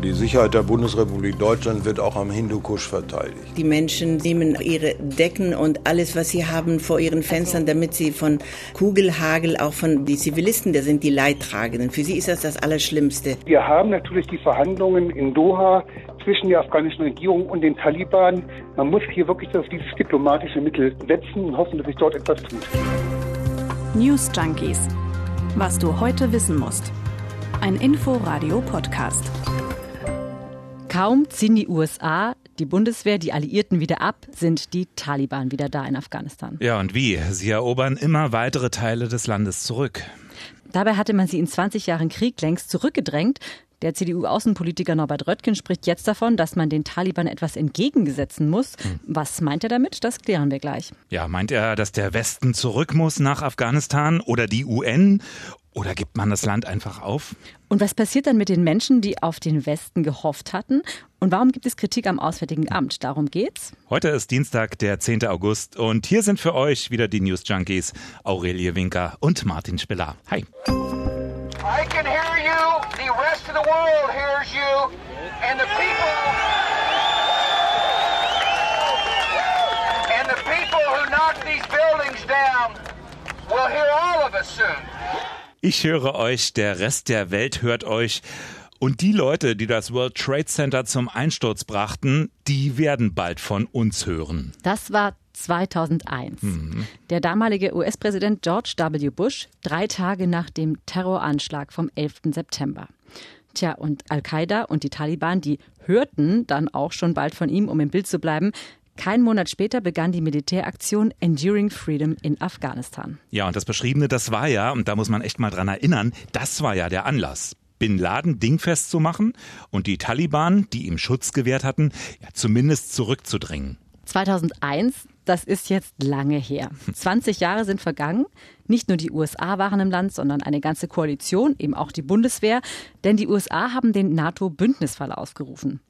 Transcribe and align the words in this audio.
Die 0.00 0.12
Sicherheit 0.12 0.54
der 0.54 0.62
Bundesrepublik 0.62 1.40
Deutschland 1.40 1.84
wird 1.84 1.98
auch 1.98 2.14
am 2.14 2.30
Hindukusch 2.30 2.86
verteidigt. 2.86 3.56
Die 3.56 3.64
Menschen 3.64 4.18
nehmen 4.18 4.56
ihre 4.60 4.94
Decken 5.00 5.54
und 5.54 5.88
alles, 5.88 6.14
was 6.14 6.28
sie 6.28 6.46
haben, 6.46 6.78
vor 6.78 7.00
ihren 7.00 7.24
Fenstern, 7.24 7.66
damit 7.66 7.94
sie 7.94 8.12
von 8.12 8.38
Kugelhagel, 8.74 9.56
auch 9.56 9.72
von 9.72 10.04
den 10.04 10.16
Zivilisten, 10.16 10.72
der 10.72 10.84
sind 10.84 11.02
die 11.02 11.10
Leidtragenden. 11.10 11.90
Für 11.90 12.04
sie 12.04 12.16
ist 12.16 12.28
das 12.28 12.42
das 12.42 12.62
Allerschlimmste. 12.62 13.36
Wir 13.44 13.66
haben 13.66 13.90
natürlich 13.90 14.28
die 14.28 14.38
Verhandlungen 14.38 15.10
in 15.10 15.34
Doha 15.34 15.82
zwischen 16.22 16.48
der 16.48 16.60
afghanischen 16.60 17.02
Regierung 17.02 17.46
und 17.46 17.62
den 17.62 17.74
Taliban. 17.74 18.44
Man 18.76 18.90
muss 18.90 19.02
hier 19.12 19.26
wirklich 19.26 19.52
auf 19.56 19.68
dieses 19.68 19.92
diplomatische 19.98 20.60
Mittel 20.60 20.94
setzen 21.08 21.46
und 21.46 21.56
hoffen, 21.56 21.76
dass 21.76 21.86
sich 21.88 21.96
dort 21.96 22.14
etwas 22.14 22.40
tut. 22.44 22.68
News 23.94 24.30
Junkies. 24.32 24.78
Was 25.56 25.76
du 25.76 25.98
heute 25.98 26.30
wissen 26.30 26.56
musst. 26.56 26.92
Ein 27.60 27.74
Info-Radio-Podcast. 27.74 29.47
Kaum 30.88 31.28
ziehen 31.28 31.54
die 31.54 31.68
USA, 31.68 32.34
die 32.58 32.64
Bundeswehr, 32.64 33.18
die 33.18 33.32
Alliierten 33.32 33.78
wieder 33.78 34.00
ab, 34.00 34.26
sind 34.34 34.72
die 34.72 34.86
Taliban 34.96 35.52
wieder 35.52 35.68
da 35.68 35.84
in 35.84 35.96
Afghanistan. 35.96 36.56
Ja, 36.60 36.80
und 36.80 36.94
wie? 36.94 37.18
Sie 37.30 37.50
erobern 37.50 37.96
immer 37.96 38.32
weitere 38.32 38.70
Teile 38.70 39.08
des 39.08 39.26
Landes 39.26 39.62
zurück. 39.64 40.02
Dabei 40.72 40.94
hatte 40.94 41.12
man 41.12 41.26
sie 41.26 41.38
in 41.38 41.46
20 41.46 41.86
Jahren 41.86 42.08
Krieg 42.08 42.40
längst 42.40 42.70
zurückgedrängt. 42.70 43.38
Der 43.80 43.94
CDU-Außenpolitiker 43.94 44.96
Norbert 44.96 45.28
Röttgen 45.28 45.54
spricht 45.54 45.86
jetzt 45.86 46.08
davon, 46.08 46.36
dass 46.36 46.56
man 46.56 46.68
den 46.68 46.82
Taliban 46.82 47.28
etwas 47.28 47.54
entgegengesetzen 47.54 48.50
muss. 48.50 48.72
Hm. 48.82 48.98
Was 49.06 49.40
meint 49.40 49.62
er 49.62 49.68
damit? 49.68 50.02
Das 50.02 50.18
klären 50.18 50.50
wir 50.50 50.58
gleich. 50.58 50.92
Ja, 51.10 51.28
meint 51.28 51.52
er, 51.52 51.76
dass 51.76 51.92
der 51.92 52.12
Westen 52.12 52.54
zurück 52.54 52.94
muss 52.94 53.20
nach 53.20 53.40
Afghanistan 53.40 54.20
oder 54.20 54.48
die 54.48 54.64
UN? 54.64 55.22
Oder 55.74 55.94
gibt 55.94 56.16
man 56.16 56.30
das 56.30 56.44
Land 56.44 56.66
einfach 56.66 57.02
auf? 57.02 57.36
Und 57.68 57.80
was 57.80 57.94
passiert 57.94 58.26
dann 58.26 58.36
mit 58.36 58.48
den 58.48 58.64
Menschen, 58.64 59.00
die 59.00 59.22
auf 59.22 59.38
den 59.38 59.64
Westen 59.64 60.02
gehofft 60.02 60.52
hatten? 60.52 60.82
Und 61.20 61.30
warum 61.30 61.52
gibt 61.52 61.66
es 61.66 61.76
Kritik 61.76 62.08
am 62.08 62.18
Auswärtigen 62.18 62.72
Amt? 62.72 63.04
Darum 63.04 63.26
geht's. 63.26 63.74
Heute 63.88 64.08
ist 64.08 64.32
Dienstag, 64.32 64.76
der 64.80 64.98
10. 64.98 65.24
August 65.26 65.76
und 65.76 66.04
hier 66.04 66.24
sind 66.24 66.40
für 66.40 66.56
euch 66.56 66.90
wieder 66.90 67.06
die 67.06 67.20
News 67.20 67.42
Junkies 67.46 67.92
Aurelie 68.24 68.74
Winker 68.74 69.16
und 69.20 69.44
Martin 69.44 69.78
Spiller. 69.78 70.16
Hi. 70.28 70.44
I 71.60 71.84
can 71.88 72.06
hear 72.06 72.22
you, 72.34 72.37
the 73.08 73.14
rest 73.14 73.48
of 73.48 73.54
the 73.54 73.66
world 73.74 74.10
hears 74.12 74.48
you 74.52 74.72
and 75.46 75.58
the 75.58 75.70
people 75.80 76.16
and 80.16 80.28
the 80.28 80.40
people 80.52 80.82
who 80.92 81.02
knocked 81.14 81.42
these 81.50 81.66
buildings 81.78 82.22
down 82.26 82.74
will 83.48 83.68
hear 83.68 83.88
all 84.02 84.26
of 84.26 84.34
us 84.34 84.48
soon. 84.48 84.78
Ich 85.62 85.84
höre 85.84 86.14
euch, 86.14 86.52
der 86.52 86.78
Rest 86.78 87.08
der 87.08 87.30
Welt 87.30 87.62
hört 87.62 87.84
euch. 87.84 88.20
Und 88.78 89.00
die 89.00 89.12
Leute, 89.12 89.56
die 89.56 89.66
das 89.66 89.92
World 89.92 90.14
Trade 90.14 90.44
Center 90.44 90.84
zum 90.84 91.08
Einsturz 91.08 91.64
brachten, 91.64 92.30
die 92.46 92.76
werden 92.78 93.14
bald 93.14 93.40
von 93.40 93.64
uns 93.66 94.06
hören. 94.06 94.52
Das 94.62 94.92
war 94.92 95.16
2001. 95.42 96.42
Mhm. 96.42 96.86
Der 97.10 97.20
damalige 97.20 97.74
US-Präsident 97.74 98.42
George 98.42 98.74
W. 98.76 99.10
Bush, 99.10 99.48
drei 99.62 99.86
Tage 99.86 100.26
nach 100.26 100.50
dem 100.50 100.78
Terroranschlag 100.86 101.72
vom 101.72 101.90
11. 101.94 102.34
September. 102.34 102.88
Tja, 103.54 103.72
und 103.72 104.04
Al-Qaida 104.10 104.62
und 104.64 104.82
die 104.82 104.90
Taliban, 104.90 105.40
die 105.40 105.58
hörten 105.84 106.46
dann 106.46 106.68
auch 106.68 106.92
schon 106.92 107.14
bald 107.14 107.34
von 107.34 107.48
ihm, 107.48 107.68
um 107.68 107.80
im 107.80 107.88
Bild 107.88 108.06
zu 108.06 108.18
bleiben, 108.18 108.52
kein 108.98 109.22
Monat 109.22 109.48
später 109.48 109.80
begann 109.80 110.10
die 110.10 110.20
Militäraktion 110.20 111.14
Enduring 111.20 111.70
Freedom 111.70 112.16
in 112.20 112.40
Afghanistan. 112.40 113.18
Ja, 113.30 113.46
und 113.46 113.54
das 113.54 113.64
Beschriebene, 113.64 114.08
das 114.08 114.32
war 114.32 114.48
ja, 114.48 114.72
und 114.72 114.88
da 114.88 114.96
muss 114.96 115.08
man 115.08 115.22
echt 115.22 115.38
mal 115.38 115.50
dran 115.50 115.68
erinnern, 115.68 116.12
das 116.32 116.62
war 116.62 116.74
ja 116.74 116.88
der 116.88 117.06
Anlass. 117.06 117.54
Bin 117.78 117.96
Laden 117.96 118.40
dingfest 118.40 118.90
zu 118.90 118.98
machen 118.98 119.34
und 119.70 119.86
die 119.86 119.98
Taliban, 119.98 120.66
die 120.72 120.88
ihm 120.88 120.98
Schutz 120.98 121.32
gewährt 121.32 121.62
hatten, 121.62 121.92
ja, 122.20 122.28
zumindest 122.32 122.92
zurückzudrängen. 122.92 123.78
2001, 124.04 125.06
das 125.28 125.44
ist 125.44 125.68
jetzt 125.68 126.02
lange 126.02 126.38
her. 126.38 126.70
20 126.92 127.40
Jahre 127.40 127.64
sind 127.64 127.80
vergangen. 127.80 128.26
Nicht 128.66 128.88
nur 128.88 128.96
die 128.96 129.10
USA 129.10 129.58
waren 129.58 129.80
im 129.80 129.90
Land, 129.90 130.12
sondern 130.12 130.42
eine 130.42 130.60
ganze 130.60 130.88
Koalition, 130.88 131.54
eben 131.58 131.74
auch 131.74 131.92
die 131.92 132.02
Bundeswehr. 132.02 132.60
Denn 133.04 133.16
die 133.16 133.28
USA 133.28 133.72
haben 133.72 133.92
den 133.92 134.14
NATO-Bündnisfall 134.14 135.12
ausgerufen. 135.12 135.80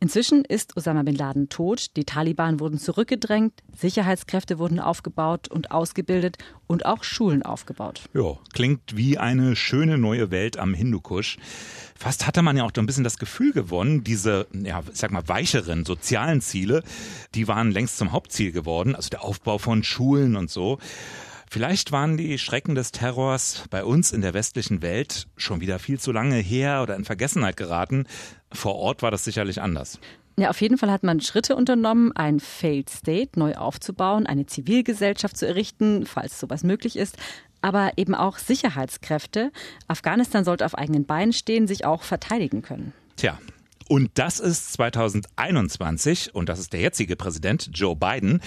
Inzwischen 0.00 0.44
ist 0.44 0.76
Osama 0.76 1.02
bin 1.02 1.14
Laden 1.14 1.48
tot, 1.48 1.96
die 1.96 2.04
Taliban 2.04 2.60
wurden 2.60 2.78
zurückgedrängt, 2.78 3.54
Sicherheitskräfte 3.74 4.58
wurden 4.58 4.78
aufgebaut 4.78 5.48
und 5.48 5.70
ausgebildet 5.70 6.36
und 6.66 6.84
auch 6.84 7.04
Schulen 7.04 7.42
aufgebaut. 7.42 8.02
Ja, 8.12 8.36
klingt 8.52 8.96
wie 8.96 9.16
eine 9.16 9.56
schöne 9.56 9.96
neue 9.96 10.30
Welt 10.30 10.58
am 10.58 10.74
Hindukusch. 10.74 11.38
Fast 11.96 12.26
hatte 12.26 12.42
man 12.42 12.56
ja 12.56 12.64
auch 12.64 12.72
ein 12.76 12.86
bisschen 12.86 13.04
das 13.04 13.18
Gefühl 13.18 13.52
gewonnen, 13.52 14.04
diese, 14.04 14.46
ja, 14.52 14.82
ich 14.92 14.98
sag 14.98 15.10
mal, 15.10 15.26
weicheren 15.28 15.84
sozialen 15.84 16.40
Ziele, 16.40 16.82
die 17.34 17.48
waren 17.48 17.70
längst 17.70 17.96
zum 17.96 18.12
Hauptziel 18.12 18.52
geworden, 18.52 18.94
also 18.94 19.08
der 19.08 19.24
Aufbau 19.24 19.58
von 19.58 19.84
Schulen 19.84 20.36
und 20.36 20.50
so. 20.50 20.78
Vielleicht 21.54 21.92
waren 21.92 22.16
die 22.16 22.36
Schrecken 22.38 22.74
des 22.74 22.90
Terrors 22.90 23.62
bei 23.70 23.84
uns 23.84 24.10
in 24.10 24.22
der 24.22 24.34
westlichen 24.34 24.82
Welt 24.82 25.28
schon 25.36 25.60
wieder 25.60 25.78
viel 25.78 26.00
zu 26.00 26.10
lange 26.10 26.34
her 26.34 26.82
oder 26.82 26.96
in 26.96 27.04
Vergessenheit 27.04 27.56
geraten. 27.56 28.08
Vor 28.50 28.74
Ort 28.74 29.02
war 29.02 29.12
das 29.12 29.22
sicherlich 29.22 29.62
anders. 29.62 30.00
Ja, 30.36 30.50
auf 30.50 30.60
jeden 30.60 30.78
Fall 30.78 30.90
hat 30.90 31.04
man 31.04 31.20
Schritte 31.20 31.54
unternommen, 31.54 32.10
ein 32.16 32.40
Failed 32.40 32.90
State 32.90 33.38
neu 33.38 33.54
aufzubauen, 33.54 34.26
eine 34.26 34.46
Zivilgesellschaft 34.46 35.36
zu 35.36 35.46
errichten, 35.46 36.06
falls 36.06 36.40
sowas 36.40 36.64
möglich 36.64 36.96
ist, 36.96 37.18
aber 37.62 37.92
eben 37.98 38.16
auch 38.16 38.38
Sicherheitskräfte. 38.38 39.52
Afghanistan 39.86 40.44
sollte 40.44 40.66
auf 40.66 40.76
eigenen 40.76 41.06
Beinen 41.06 41.32
stehen, 41.32 41.68
sich 41.68 41.84
auch 41.84 42.02
verteidigen 42.02 42.62
können. 42.62 42.92
Tja, 43.14 43.38
und 43.86 44.10
das 44.14 44.40
ist 44.40 44.72
2021 44.72 46.34
und 46.34 46.48
das 46.48 46.58
ist 46.58 46.72
der 46.72 46.80
jetzige 46.80 47.14
Präsident 47.14 47.70
Joe 47.72 47.94
Biden 47.94 48.42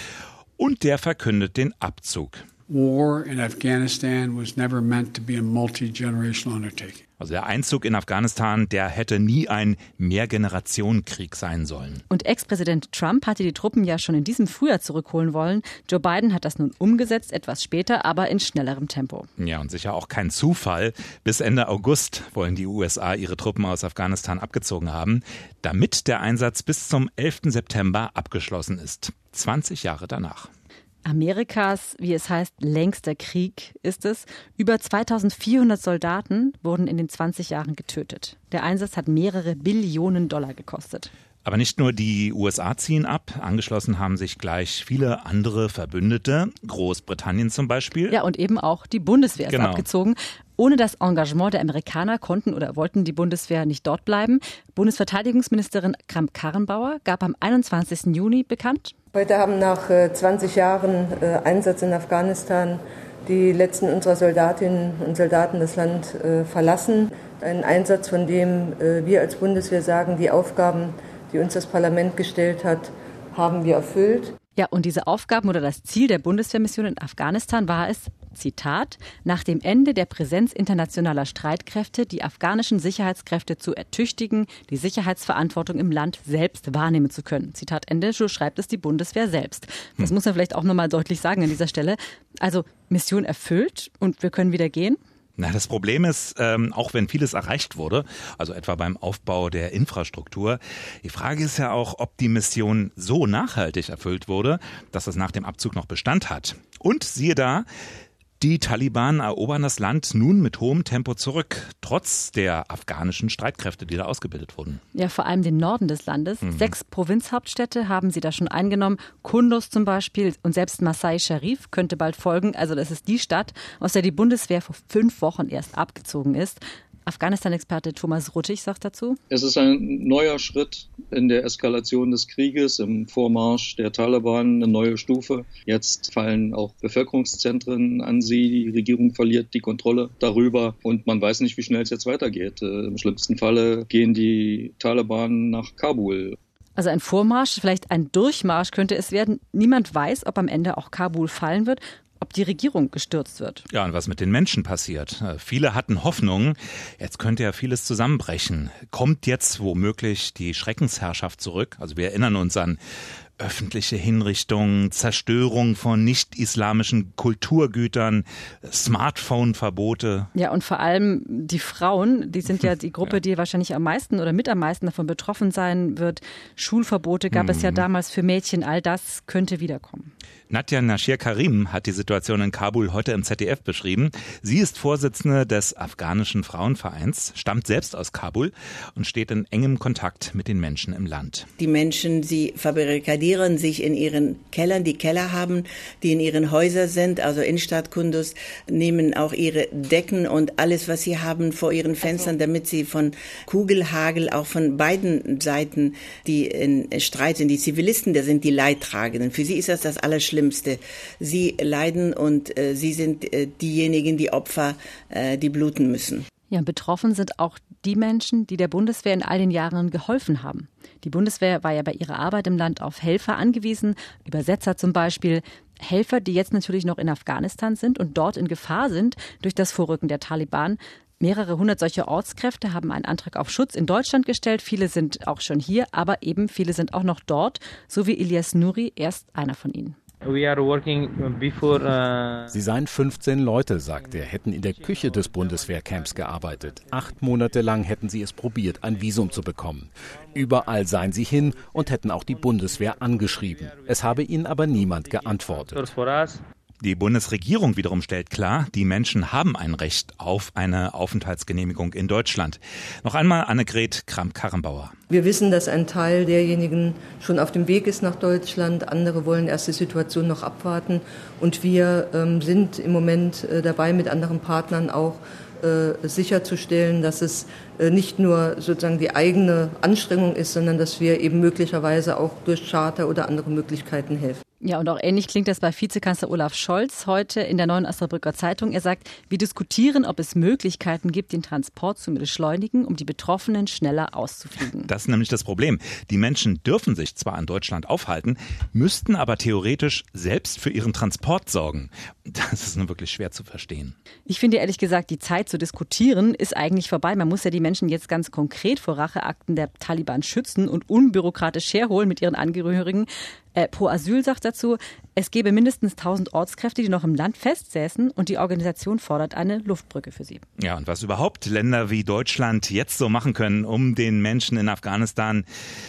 und 0.58 0.84
der 0.84 0.98
verkündet 0.98 1.56
den 1.56 1.74
Abzug 1.80 2.32
war 2.68 3.26
in 3.26 3.40
Afghanistan 3.40 4.38
was 4.38 4.58
never 4.58 4.82
meant 4.82 5.16
to 5.16 5.22
be 5.22 5.38
a 5.38 5.42
multi-generational 5.42 6.58
undertaking. 6.58 7.08
Also 7.20 7.32
der 7.32 7.48
Einzug 7.48 7.84
in 7.86 7.96
Afghanistan, 7.96 8.70
der 8.70 8.88
hätte 8.90 9.20
nie 9.20 9.48
ein 9.48 9.78
Mehrgenerationenkrieg 9.98 11.36
sein 11.36 11.66
sollen. 11.66 12.04
Und 12.10 12.28
Ex-Präsident 12.28 12.92
Trump 12.92 13.26
hatte 13.26 13.42
die 13.42 13.54
Truppen 13.54 13.84
ja 13.84 13.98
schon 13.98 14.14
in 14.14 14.24
diesem 14.24 14.46
Frühjahr 14.46 14.82
zurückholen 14.82 15.34
wollen. 15.34 15.64
Joe 15.90 16.00
Biden 16.00 16.32
hat 16.34 16.46
das 16.46 16.60
nun 16.60 16.74
umgesetzt, 16.78 17.34
etwas 17.34 17.64
später, 17.64 18.06
aber 18.06 18.30
in 18.30 18.40
schnellerem 18.40 18.88
Tempo. 18.88 19.26
Ja, 19.38 19.60
und 19.60 19.72
sicher 19.72 19.96
auch 19.96 20.10
kein 20.10 20.30
Zufall. 20.30 20.94
Bis 21.24 21.40
Ende 21.40 21.70
August 21.70 22.24
wollen 22.34 22.56
die 22.56 22.68
USA 22.68 23.16
ihre 23.16 23.36
Truppen 23.36 23.66
aus 23.66 23.84
Afghanistan 23.84 24.38
abgezogen 24.38 24.94
haben, 24.94 25.24
damit 25.64 26.08
der 26.08 26.20
Einsatz 26.20 26.62
bis 26.62 26.88
zum 26.88 27.10
11. 27.16 27.40
September 27.46 28.12
abgeschlossen 28.14 28.78
ist. 28.78 29.12
20 29.32 29.82
Jahre 29.84 30.08
danach. 30.08 30.50
Amerikas, 31.08 31.96
wie 32.00 32.14
es 32.14 32.30
heißt, 32.30 32.56
längster 32.60 33.16
Krieg 33.16 33.74
ist 33.82 34.04
es. 34.04 34.26
Über 34.58 34.78
2400 34.78 35.82
Soldaten 35.82 36.52
wurden 36.62 36.86
in 36.88 36.98
den 36.98 37.08
20 37.08 37.50
Jahren 37.50 37.78
getötet. 37.78 38.36
Der 38.52 38.64
Einsatz 38.64 38.98
hat 38.98 39.08
mehrere 39.08 39.56
Billionen 39.56 40.28
Dollar 40.28 40.54
gekostet. 40.54 41.10
Aber 41.46 41.56
nicht 41.56 41.80
nur 41.80 41.94
die 41.94 42.34
USA 42.34 42.76
ziehen 42.76 43.06
ab, 43.06 43.40
angeschlossen 43.40 44.00
haben 44.00 44.18
sich 44.18 44.38
gleich 44.38 44.84
viele 44.84 45.26
andere 45.26 45.70
Verbündete, 45.70 46.52
Großbritannien 46.68 47.50
zum 47.52 47.70
Beispiel. 47.70 48.12
Ja, 48.12 48.24
und 48.24 48.38
eben 48.38 48.60
auch 48.60 48.86
die 48.86 49.00
Bundeswehr 49.00 49.48
ist 49.48 49.54
genau. 49.54 49.70
abgezogen. 49.70 50.16
Ohne 50.58 50.76
das 50.76 50.96
Engagement 50.96 51.54
der 51.54 51.62
Amerikaner 51.62 52.18
konnten 52.18 52.54
oder 52.54 52.76
wollten 52.76 53.06
die 53.06 53.14
Bundeswehr 53.14 53.66
nicht 53.66 53.88
dort 53.88 54.04
bleiben. 54.04 54.42
Bundesverteidigungsministerin 54.76 55.96
Kramp-Karrenbauer 56.10 56.98
gab 57.06 57.24
am 57.24 57.34
21. 57.40 58.14
Juni 58.14 58.44
bekannt. 58.44 58.94
Heute 59.18 59.40
haben 59.40 59.58
nach 59.58 59.90
20 60.14 60.56
äh, 60.56 60.60
Jahren 60.60 61.08
äh, 61.22 61.40
Einsatz 61.44 61.82
in 61.82 61.92
Afghanistan 61.92 62.80
die 63.28 63.52
letzten 63.52 63.92
unserer 63.92 64.16
Soldatinnen 64.16 64.92
und 65.04 65.18
Soldaten 65.18 65.60
das 65.60 65.76
Land 65.76 66.14
äh, 66.24 66.46
verlassen. 66.46 67.12
Ein 67.42 67.64
Einsatz, 67.64 68.10
von 68.10 68.28
dem 68.28 68.74
wir 68.80 69.22
als 69.22 69.36
Bundeswehr 69.36 69.82
sagen, 69.82 70.18
die 70.18 70.30
Aufgaben 70.32 70.94
die 71.32 71.40
uns 71.40 71.54
das 71.54 71.66
Parlament 71.66 72.16
gestellt 72.16 72.64
hat, 72.64 72.92
haben 73.36 73.64
wir 73.64 73.76
erfüllt. 73.76 74.34
Ja, 74.56 74.68
und 74.70 74.86
diese 74.86 75.08
Aufgaben 75.08 75.50
oder 75.50 75.62
das 75.62 75.84
Ziel 75.84 76.08
der 76.08 76.20
Bundeswehrmission 76.20 76.86
in 76.86 76.98
Afghanistan 77.00 77.68
war 77.68 77.90
es, 77.90 77.98
Zitat, 78.38 78.98
nach 79.24 79.44
dem 79.44 79.60
Ende 79.62 79.94
der 79.94 80.06
Präsenz 80.06 80.54
internationaler 80.54 81.26
Streitkräfte 81.26 82.06
die 82.06 82.24
afghanischen 82.24 82.80
Sicherheitskräfte 82.80 83.58
zu 83.58 83.76
ertüchtigen, 83.76 84.48
die 84.70 84.78
Sicherheitsverantwortung 84.78 85.80
im 85.80 85.92
Land 85.92 86.20
selbst 86.26 86.74
wahrnehmen 86.74 87.10
zu 87.10 87.24
können. 87.24 87.54
Zitat 87.54 87.90
Ende, 87.90 88.14
so 88.14 88.28
schreibt 88.28 88.60
es 88.60 88.68
die 88.68 88.78
Bundeswehr 88.78 89.28
selbst. 89.28 89.68
Das 89.98 90.10
hm. 90.10 90.16
muss 90.16 90.26
man 90.26 90.34
vielleicht 90.34 90.56
auch 90.56 90.64
nochmal 90.64 90.90
deutlich 90.90 91.20
sagen 91.20 91.44
an 91.44 91.50
dieser 91.50 91.68
Stelle. 91.68 91.98
Also 92.40 92.64
Mission 92.90 93.26
erfüllt 93.26 93.92
und 94.00 94.22
wir 94.24 94.30
können 94.30 94.52
wieder 94.52 94.70
gehen. 94.70 94.98
Na, 95.40 95.52
das 95.52 95.68
Problem 95.68 96.04
ist, 96.04 96.34
ähm, 96.40 96.74
auch 96.74 96.96
wenn 96.96 97.08
vieles 97.08 97.34
erreicht 97.34 97.78
wurde, 97.78 98.06
also 98.40 98.54
etwa 98.54 98.74
beim 98.74 98.98
Aufbau 98.98 99.52
der 99.52 99.72
Infrastruktur, 99.72 100.58
die 101.04 101.10
Frage 101.10 101.44
ist 101.44 101.60
ja 101.60 101.72
auch, 101.72 102.00
ob 102.00 102.18
die 102.18 102.28
Mission 102.28 102.92
so 102.96 103.28
nachhaltig 103.28 103.90
erfüllt 103.90 104.28
wurde, 104.28 104.60
dass 104.92 105.06
es 105.06 105.16
nach 105.16 105.30
dem 105.30 105.46
Abzug 105.46 105.76
noch 105.76 105.86
Bestand 105.86 106.32
hat. 106.32 106.56
Und 106.80 107.04
siehe 107.04 107.36
da, 107.36 107.66
Die 108.44 108.60
Taliban 108.60 109.20
erobern 109.20 109.64
das 109.64 109.80
Land 109.80 110.14
nun 110.14 110.42
mit 110.42 110.60
hohem 110.60 110.84
Tempo 110.84 111.16
zurück, 111.16 111.58
trotz 111.82 112.32
der 112.32 112.70
afghanischen 112.70 113.32
Streitkräfte, 113.32 113.88
die 113.88 113.96
da 113.96 114.06
ausgebildet 114.06 114.60
wurden. 114.60 114.80
Ja, 114.94 115.10
vor 115.10 115.26
allem 115.26 115.42
den 115.42 115.58
Norden 115.58 115.88
des 115.88 116.06
Landes. 116.06 116.44
Mhm. 116.44 116.56
Sechs 116.56 116.84
Provinzhauptstädte 116.84 117.90
haben 117.90 118.12
sie 118.12 118.20
da 118.20 118.32
schon 118.32 118.48
eingenommen. 118.48 118.98
Kunduz 119.24 119.72
zum 119.72 119.86
Beispiel 119.86 120.36
und 120.44 120.54
selbst 120.54 120.84
Masai 120.84 121.18
Sharif 121.18 121.72
könnte 121.72 121.98
bald 121.98 122.16
folgen. 122.16 122.56
Also 122.56 122.76
das 122.76 122.92
ist 122.92 123.08
die 123.08 123.18
Stadt, 123.18 123.54
aus 123.80 123.94
der 123.94 124.04
die 124.04 124.12
Bundeswehr 124.12 124.62
vor 124.62 124.76
fünf 124.88 125.22
Wochen 125.24 125.48
erst 125.48 125.76
abgezogen 125.76 126.36
ist. 126.36 126.60
Afghanistan-Experte 127.08 127.94
Thomas 127.94 128.36
Ruttig 128.36 128.62
sagt 128.62 128.86
dazu. 128.86 129.16
Es 129.30 129.44
ist 129.44 129.58
ein 129.58 130.08
neuer 130.08 130.40
Schritt 130.40 130.90
in 131.12 131.30
der 131.30 131.46
Eskalation 131.46 132.12
des 132.12 132.28
Krieges, 132.28 132.80
im 132.80 133.08
Vormarsch 133.08 133.76
der 133.78 133.92
Taliban, 133.92 134.58
eine 134.58 134.68
neue 134.68 134.98
Stufe. 134.98 135.46
Jetzt 135.66 136.14
fallen 136.14 136.54
auch 136.54 136.74
Bevölkerungszentren 136.82 138.02
an 138.02 138.22
sie. 138.22 138.66
Die 138.66 138.70
Regierung 138.70 139.14
verliert 139.14 139.54
die 139.54 139.60
Kontrolle 139.60 140.10
darüber 140.20 140.76
und 140.84 141.08
man 141.08 141.22
weiß 141.22 141.40
nicht, 141.42 141.58
wie 141.58 141.64
schnell 141.64 141.82
es 141.82 141.90
jetzt 141.90 142.06
weitergeht. 142.06 142.62
Im 142.62 142.98
schlimmsten 142.98 143.38
Falle 143.38 143.86
gehen 143.86 144.14
die 144.14 144.74
Taliban 144.80 145.50
nach 145.50 145.76
Kabul. 145.76 146.38
Also 146.76 146.90
ein 146.92 147.00
Vormarsch, 147.00 147.60
vielleicht 147.60 147.90
ein 147.90 148.12
Durchmarsch 148.12 148.70
könnte 148.70 148.96
es 148.96 149.12
werden. 149.12 149.40
Niemand 149.52 149.96
weiß, 149.96 150.28
ob 150.28 150.38
am 150.38 150.48
Ende 150.48 150.78
auch 150.78 150.92
Kabul 150.92 151.28
fallen 151.28 151.66
wird 151.66 151.80
ob 152.20 152.34
die 152.34 152.44
Regierung 152.44 152.92
gestürzt 152.92 153.40
wird. 153.40 153.64
Ja, 153.72 153.86
und 153.86 153.94
was 153.94 154.08
mit 154.08 154.20
den 154.20 154.32
Menschen 154.32 154.64
passiert. 154.64 155.22
Äh, 155.22 155.40
viele 155.40 155.74
hatten 155.74 156.04
Hoffnung, 156.04 156.56
jetzt 157.00 157.20
könnte 157.20 157.44
ja 157.44 157.52
vieles 157.52 157.86
zusammenbrechen. 157.86 158.72
Kommt 158.92 159.28
jetzt 159.28 159.60
womöglich 159.60 160.34
die 160.34 160.54
Schreckensherrschaft 160.54 161.42
zurück? 161.42 161.78
Also 161.80 161.98
wir 161.98 162.10
erinnern 162.10 162.36
uns 162.36 162.58
an 162.58 162.78
öffentliche 163.40 163.96
Hinrichtungen, 163.96 164.92
Zerstörung 164.92 165.76
von 165.76 166.04
nicht-islamischen 166.04 167.14
Kulturgütern, 167.16 168.24
Smartphone-Verbote. 168.72 170.28
Ja, 170.34 170.52
und 170.52 170.64
vor 170.64 170.80
allem 170.80 171.24
die 171.28 171.60
Frauen, 171.60 172.32
die 172.32 172.42
sind 172.42 172.64
ja 172.64 172.76
die 172.76 172.92
Gruppe, 172.92 173.18
ja. 173.18 173.20
die 173.20 173.38
wahrscheinlich 173.38 173.76
am 173.76 173.84
meisten 173.84 174.20
oder 174.20 174.34
mit 174.34 174.50
am 174.50 174.60
meisten 174.60 174.88
davon 174.88 175.08
betroffen 175.08 175.52
sein 175.52 175.98
wird. 175.98 176.22
Schulverbote 176.56 177.30
gab 177.30 177.44
mhm. 177.44 177.52
es 177.52 177.62
ja 177.62 177.72
mhm. 177.72 177.76
damals 177.76 178.10
für 178.10 178.24
Mädchen, 178.24 178.64
all 178.64 178.82
das 178.82 179.24
könnte 179.28 179.60
wiederkommen. 179.60 180.12
Nadja 180.50 180.82
Nashir 180.82 181.18
Karim 181.18 181.74
hat 181.74 181.88
die 181.88 181.92
Situation 181.92 182.40
in 182.40 182.52
Kabul 182.52 182.94
heute 182.94 183.12
im 183.12 183.24
ZDF 183.24 183.62
beschrieben. 183.62 184.12
Sie 184.42 184.60
ist 184.60 184.78
Vorsitzende 184.78 185.46
des 185.46 185.76
afghanischen 185.76 186.46
Frauenvereins, 186.46 187.34
stammt 187.36 187.68
selbst 187.68 187.98
aus 187.98 188.14
Kabul 188.14 188.54
und 188.96 189.06
steht 189.06 189.30
in 189.32 189.46
engem 189.52 189.78
Kontakt 189.78 190.36
mit 190.36 190.48
den 190.48 190.62
Menschen 190.62 190.94
im 190.94 191.06
Land. 191.06 191.48
Die 191.60 191.68
Menschen, 191.68 192.24
sie 192.24 192.54
verbarrikadieren 193.28 193.58
sich 193.58 193.84
in 193.84 193.94
ihren 193.94 194.36
Kellern, 194.52 194.84
die 194.84 194.98
Keller 194.98 195.32
haben, 195.32 195.64
die 196.04 196.14
in 196.14 196.20
ihren 196.20 196.52
Häusern 196.52 196.88
sind, 196.88 197.20
also 197.20 197.42
in 197.42 197.58
Stadt 197.58 197.92
Kunduz, 197.92 198.34
nehmen 198.70 199.14
auch 199.14 199.34
ihre 199.34 199.68
Decken 199.72 200.28
und 200.28 200.60
alles, 200.60 200.88
was 200.88 201.04
sie 201.04 201.18
haben, 201.18 201.52
vor 201.52 201.72
ihren 201.72 201.96
Fenstern, 201.96 202.40
damit 202.40 202.68
sie 202.68 202.86
von 202.86 203.12
Kugelhagel 203.46 204.30
auch 204.30 204.46
von 204.46 204.78
beiden 204.78 205.42
Seiten, 205.42 205.96
die 206.26 206.48
in 206.48 206.88
Streit 207.00 207.38
sind, 207.38 207.50
die 207.50 207.58
Zivilisten, 207.58 208.14
da 208.14 208.24
sind 208.24 208.44
die 208.44 208.52
Leidtragenden. 208.52 209.32
Für 209.32 209.46
sie 209.46 209.58
ist 209.58 209.70
das 209.70 209.82
das 209.82 209.98
Allerschlimmste 209.98 210.28
Schlimmste. 210.28 210.80
Sie 211.20 211.56
leiden 211.60 212.14
und 212.14 212.58
äh, 212.58 212.76
sie 212.76 212.94
sind 212.94 213.34
äh, 213.34 213.48
diejenigen, 213.48 214.18
die 214.18 214.32
Opfer, 214.34 214.76
äh, 215.10 215.38
die 215.38 215.50
bluten 215.50 215.92
müssen. 215.92 216.26
Ja, 216.50 216.62
betroffen 216.62 217.14
sind 217.14 217.40
auch 217.40 217.60
die 217.84 217.96
Menschen, 217.96 218.48
die 218.48 218.56
der 218.56 218.70
Bundeswehr 218.70 219.14
in 219.14 219.24
all 219.24 219.38
den 219.38 219.52
Jahren 219.52 219.90
geholfen 219.90 220.44
haben. 220.44 220.70
Die 221.04 221.10
Bundeswehr 221.10 221.64
war 221.64 221.74
ja 221.74 221.82
bei 221.82 221.92
ihrer 221.92 222.20
Arbeit 222.20 222.48
im 222.48 222.58
Land 222.58 222.82
auf 222.82 223.02
Helfer 223.02 223.36
angewiesen, 223.36 223.96
Übersetzer 224.26 224.78
zum 224.78 224.94
Beispiel. 224.94 225.42
Helfer, 225.80 226.22
die 226.22 226.34
jetzt 226.34 226.54
natürlich 226.54 226.86
noch 226.86 226.98
in 226.98 227.10
Afghanistan 227.10 227.76
sind 227.76 228.00
und 228.00 228.18
dort 228.18 228.38
in 228.38 228.48
Gefahr 228.48 228.90
sind 228.90 229.16
durch 229.42 229.56
das 229.56 229.72
Vorrücken 229.72 230.08
der 230.08 230.20
Taliban. 230.20 230.78
Mehrere 231.20 231.58
hundert 231.58 231.80
solcher 231.80 232.08
Ortskräfte 232.08 232.74
haben 232.74 232.92
einen 232.92 233.06
Antrag 233.06 233.36
auf 233.36 233.50
Schutz 233.50 233.76
in 233.76 233.86
Deutschland 233.86 234.26
gestellt. 234.26 234.62
Viele 234.62 234.88
sind 234.88 235.28
auch 235.28 235.42
schon 235.42 235.60
hier, 235.60 235.86
aber 235.92 236.24
eben 236.24 236.48
viele 236.48 236.74
sind 236.74 236.94
auch 236.94 237.04
noch 237.04 237.20
dort, 237.20 237.60
so 237.88 238.08
wie 238.08 238.18
Elias 238.18 238.56
Nuri, 238.56 238.94
erst 238.96 239.36
einer 239.36 239.56
von 239.56 239.74
ihnen. 239.74 239.96
Uh, 240.26 240.34
Sie 242.48 242.62
seien 242.62 242.88
15 242.88 243.40
Leute, 243.40 243.80
sagt 243.80 244.16
er, 244.16 244.26
hätten 244.26 244.52
in 244.52 244.62
der 244.62 244.74
Küche 244.74 245.12
des 245.12 245.30
Bundeswehrcamps 245.30 246.16
gearbeitet. 246.16 246.82
Acht 246.92 247.22
Monate 247.22 247.62
lang 247.62 247.84
hätten 247.84 248.10
sie 248.10 248.22
es 248.22 248.34
probiert, 248.34 248.84
ein 248.84 249.00
Visum 249.00 249.32
zu 249.32 249.42
bekommen. 249.42 249.90
Überall 250.34 250.88
seien 250.88 251.12
sie 251.12 251.24
hin 251.24 251.54
und 251.72 251.92
hätten 251.92 252.10
auch 252.12 252.24
die 252.24 252.36
Bundeswehr 252.36 253.02
angeschrieben. 253.02 253.72
Es 253.86 254.04
habe 254.04 254.24
ihnen 254.24 254.48
aber 254.48 254.66
niemand 254.66 255.10
geantwortet. 255.10 255.78
Die 256.84 256.94
Bundesregierung 256.94 257.76
wiederum 257.76 258.04
stellt 258.04 258.30
klar, 258.30 258.68
die 258.76 258.86
Menschen 258.86 259.32
haben 259.32 259.56
ein 259.56 259.74
Recht 259.74 260.14
auf 260.20 260.52
eine 260.54 260.94
Aufenthaltsgenehmigung 260.94 261.94
in 261.94 262.08
Deutschland. 262.08 262.60
Noch 263.04 263.16
einmal 263.16 263.46
Annegret 263.46 264.06
Kramp-Karrenbauer. 264.06 264.92
Wir 265.10 265.26
wissen, 265.26 265.50
dass 265.50 265.68
ein 265.68 265.88
Teil 265.88 266.26
derjenigen 266.26 266.94
schon 267.20 267.40
auf 267.40 267.52
dem 267.52 267.68
Weg 267.68 267.88
ist 267.88 268.04
nach 268.04 268.16
Deutschland. 268.16 268.90
Andere 268.90 269.26
wollen 269.26 269.48
erst 269.48 269.68
die 269.68 269.72
Situation 269.72 270.28
noch 270.28 270.44
abwarten. 270.44 271.02
Und 271.40 271.64
wir 271.64 272.10
ähm, 272.14 272.44
sind 272.44 272.78
im 272.78 272.92
Moment 272.92 273.44
äh, 273.46 273.64
dabei, 273.64 273.92
mit 273.92 274.08
anderen 274.08 274.40
Partnern 274.40 274.92
auch 274.92 275.16
äh, 275.64 276.08
sicherzustellen, 276.08 277.02
dass 277.02 277.24
es 277.24 277.48
äh, 277.80 277.90
nicht 277.90 278.20
nur 278.20 278.58
sozusagen 278.60 279.00
die 279.00 279.16
eigene 279.16 279.72
Anstrengung 279.82 280.36
ist, 280.36 280.54
sondern 280.54 280.78
dass 280.78 281.00
wir 281.00 281.22
eben 281.22 281.40
möglicherweise 281.40 282.20
auch 282.20 282.34
durch 282.46 282.70
Charter 282.70 283.08
oder 283.10 283.28
andere 283.28 283.50
Möglichkeiten 283.50 284.16
helfen. 284.18 284.47
Ja, 284.60 284.80
und 284.80 284.90
auch 284.90 284.98
ähnlich 285.00 285.28
klingt 285.28 285.48
das 285.48 285.60
bei 285.60 285.72
Vizekanzler 285.72 286.32
Olaf 286.32 286.56
Scholz 286.56 287.06
heute 287.06 287.42
in 287.42 287.58
der 287.58 287.68
neuen 287.68 287.86
Osnabrücker 287.86 288.34
Zeitung. 288.34 288.72
Er 288.72 288.82
sagt, 288.82 289.08
wir 289.30 289.38
diskutieren, 289.38 290.04
ob 290.04 290.20
es 290.20 290.34
Möglichkeiten 290.34 291.12
gibt, 291.12 291.32
den 291.32 291.44
Transport 291.44 292.00
zu 292.00 292.12
beschleunigen, 292.16 292.84
um 292.84 292.96
die 292.96 293.06
Betroffenen 293.06 293.68
schneller 293.68 294.16
auszufliegen. 294.16 294.88
Das 294.88 295.04
ist 295.04 295.10
nämlich 295.10 295.30
das 295.30 295.44
Problem. 295.44 295.78
Die 296.10 296.18
Menschen 296.18 296.64
dürfen 296.64 296.96
sich 296.96 297.16
zwar 297.16 297.38
in 297.38 297.46
Deutschland 297.46 297.88
aufhalten, 297.88 298.38
müssten 298.74 299.16
aber 299.16 299.38
theoretisch 299.38 300.04
selbst 300.14 300.60
für 300.60 300.72
ihren 300.72 300.92
Transport 300.92 301.52
sorgen. 301.52 301.92
Das 302.26 302.54
ist 302.54 302.78
nun 302.78 302.90
wirklich 302.90 303.12
schwer 303.12 303.30
zu 303.30 303.44
verstehen. 303.44 303.96
Ich 304.26 304.40
finde 304.40 304.58
ehrlich 304.58 304.80
gesagt, 304.80 305.12
die 305.12 305.20
Zeit 305.20 305.50
zu 305.50 305.60
diskutieren 305.60 306.34
ist 306.34 306.58
eigentlich 306.58 306.90
vorbei. 306.90 307.16
Man 307.16 307.28
muss 307.28 307.44
ja 307.44 307.52
die 307.52 307.60
Menschen 307.60 307.90
jetzt 307.90 308.10
ganz 308.10 308.32
konkret 308.32 308.80
vor 308.80 308.98
Racheakten 308.98 309.56
der 309.56 309.72
Taliban 309.76 310.24
schützen 310.24 310.68
und 310.68 310.90
unbürokratisch 310.90 311.74
herholen 311.76 312.08
mit 312.08 312.24
ihren 312.24 312.36
Angehörigen. 312.36 313.06
Äh, 313.58 313.68
Pro 313.70 313.88
Asyl 313.88 314.24
sagt 314.24 314.46
dazu, 314.46 314.78
es 315.16 315.32
gebe 315.32 315.52
mindestens 315.52 315.94
1000 315.94 316.34
Ortskräfte, 316.34 316.84
die 316.84 316.90
noch 316.90 317.04
im 317.04 317.16
Land 317.16 317.38
festsäßen 317.38 318.12
und 318.12 318.30
die 318.30 318.38
Organisation 318.38 319.00
fordert 319.00 319.34
eine 319.34 319.58
Luftbrücke 319.58 320.12
für 320.12 320.24
sie. 320.24 320.40
Ja, 320.62 320.78
und 320.78 320.86
was 320.86 321.02
überhaupt 321.02 321.48
Länder 321.48 321.90
wie 321.90 322.04
Deutschland 322.04 322.70
jetzt 322.70 323.00
so 323.00 323.10
machen 323.10 323.34
können, 323.34 323.66
um 323.66 323.96
den 323.96 324.22
Menschen 324.22 324.60
in 324.60 324.70
Afghanistan 324.70 325.44